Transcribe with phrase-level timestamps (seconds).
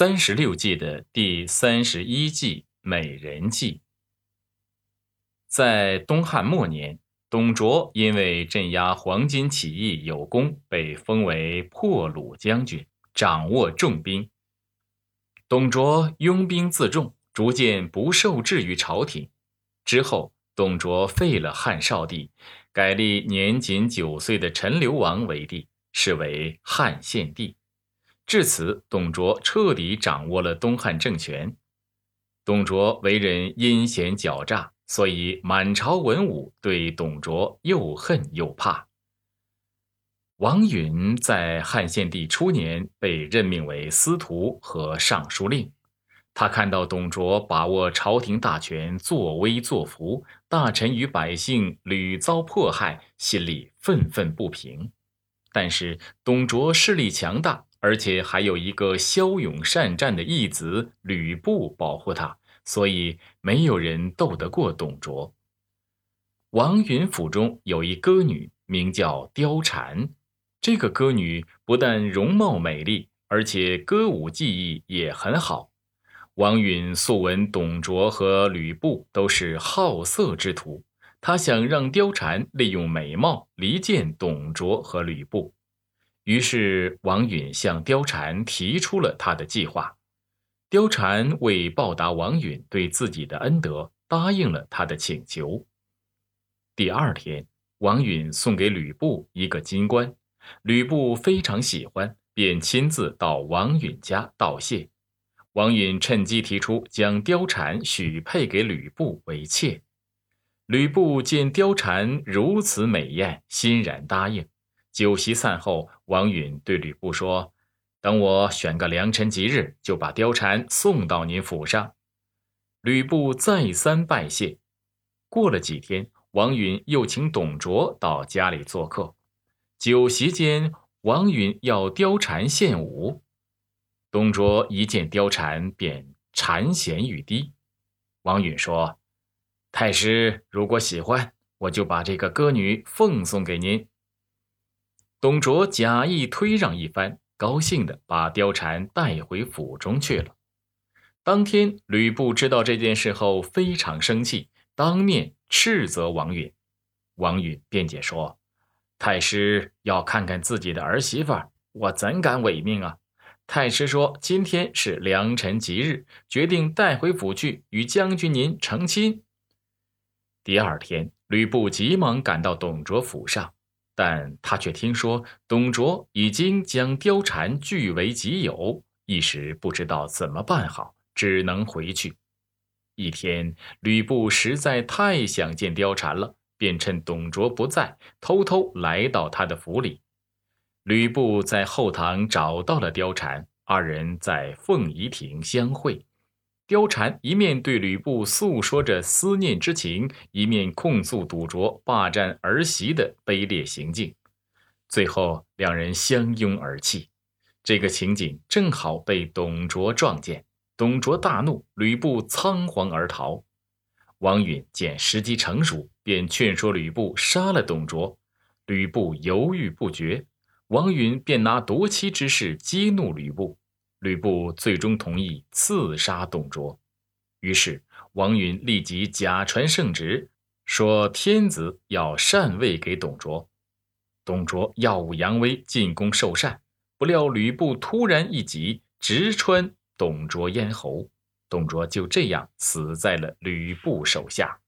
[0.00, 3.82] 三十六计的第三十一计美人计。
[5.46, 6.98] 在东汉末年，
[7.28, 14.30] 董卓因为镇压黄巾起义有功，被封为破虏将军，掌握重兵。
[15.46, 19.28] 董卓拥兵自重，逐渐不受制于朝廷。
[19.84, 22.30] 之后，董卓废了汉少帝，
[22.72, 27.54] 改立年仅九岁的陈留王为帝，是为汉献帝。
[28.30, 31.56] 至此，董卓彻底掌握了东汉政权。
[32.44, 38.86] 董卓为人阴险狡诈，所以满朝文武对董卓又恨又怕。
[40.36, 45.72] 王允在汉献帝初年被任命为司徒和尚书令，
[46.32, 54.92] 他看到董卓把握朝廷大权，作威作福，大臣与百姓屡遭迫害，心里愤愤不平。
[55.52, 57.66] 但是董卓势力强大。
[57.80, 65.34] 而且还有一个骁勇善战的义子吕布保护他，所以没有人斗得过董卓。
[66.50, 70.08] 王允府中有一歌女，名叫貂蝉。
[70.60, 75.70] 这个歌女不但容貌美丽，而且歌舞技艺也很好。
[76.34, 80.82] 王允素闻董卓和吕布都是好色之徒，
[81.20, 85.54] 他想让貂蝉利用美貌离间董卓和吕布。
[86.24, 89.96] 于是，王允向貂蝉提出了他的计划。
[90.68, 95.66] 貂蝉为报答王允对自己的恩德，答应了他的请求。
[96.76, 97.46] 第二天，
[97.78, 100.14] 王允送给吕布一个金冠，
[100.62, 104.88] 吕布非常喜欢，便亲自到王允家道谢。
[105.54, 109.82] 王允趁机提出将貂蝉许配给吕布为妾。
[110.66, 114.46] 吕布见貂蝉如此美艳，欣然答应。
[114.92, 117.52] 酒席散后，王允对吕布说
[118.00, 121.94] ：“等我选个良辰吉日，就把貂蝉送到您府上。”
[122.82, 124.58] 吕布再三拜谢。
[125.28, 129.14] 过了几天，王允又请董卓到家里做客。
[129.78, 133.22] 酒席间，王允要貂蝉献舞。
[134.10, 137.52] 董卓一见貂蝉，便馋涎欲滴。
[138.22, 138.98] 王允说
[139.70, 143.86] ：“太师如果喜欢，我就把这个歌女奉送给您。”
[145.20, 150.34] 董卓假意推让一番，高兴的把貂蝉带回府中去了。
[151.22, 156.50] 当天，吕布知道这件事后非常生气，当面斥责王允。
[157.16, 158.38] 王允辩解说
[158.98, 161.34] ：“太师要看看自己的儿媳妇，
[161.72, 162.96] 我怎敢违命啊？
[163.46, 169.22] 太师说今天是良辰吉日，决定带回府去与将军您成亲。”
[170.42, 173.52] 第二天，吕布急忙赶到董卓府上。
[174.02, 182.16] 但他却听说董卓已经将貂蝉据为己有，一时不知道怎么办好，只能回去。
[182.94, 190.00] 一天，吕布实在太想见貂蝉了，便趁董卓不在，偷偷来到他的府里。
[190.84, 196.02] 吕布在后堂找到了貂蝉，二人在凤仪亭相会。
[196.70, 204.14] 貂蝉一面对吕布诉说着思念之情，一面控诉董卓霸占儿媳的卑劣行径，
[204.88, 207.08] 最后两人相拥而泣。
[207.64, 210.44] 这个情景正好被董卓撞见，
[210.76, 213.42] 董卓大怒，吕布仓皇而逃。
[214.18, 218.16] 王允见时机成熟，便劝说吕布杀了董卓。
[218.66, 220.24] 吕布犹豫不决，
[220.68, 223.58] 王允便拿夺妻之事激怒吕布。
[224.00, 226.78] 吕布最终同意刺杀董卓，
[227.40, 230.28] 于是王允立即假传圣旨，
[230.64, 233.46] 说天子要禅位给董卓。
[234.24, 236.60] 董卓耀武扬威，进宫受禅，
[236.96, 241.08] 不料吕布突然一戟，直穿董卓咽喉，
[241.48, 244.59] 董卓就这样死在了吕布手下。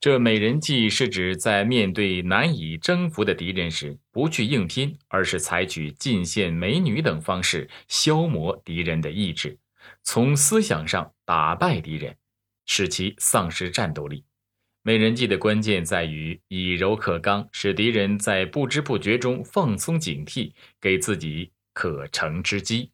[0.00, 9.58] 这美人计是指在面对难以征服的敌人时，不去硬拼，而是采取进献美女等方式消磨敌人的意志，
[10.04, 12.16] 从思想上打败敌人，
[12.64, 14.24] 使其丧失战斗力。
[14.82, 22.92] 美人计的关键在于以柔克刚，使敌人在不知不觉中放松警惕，给自己可乘之机。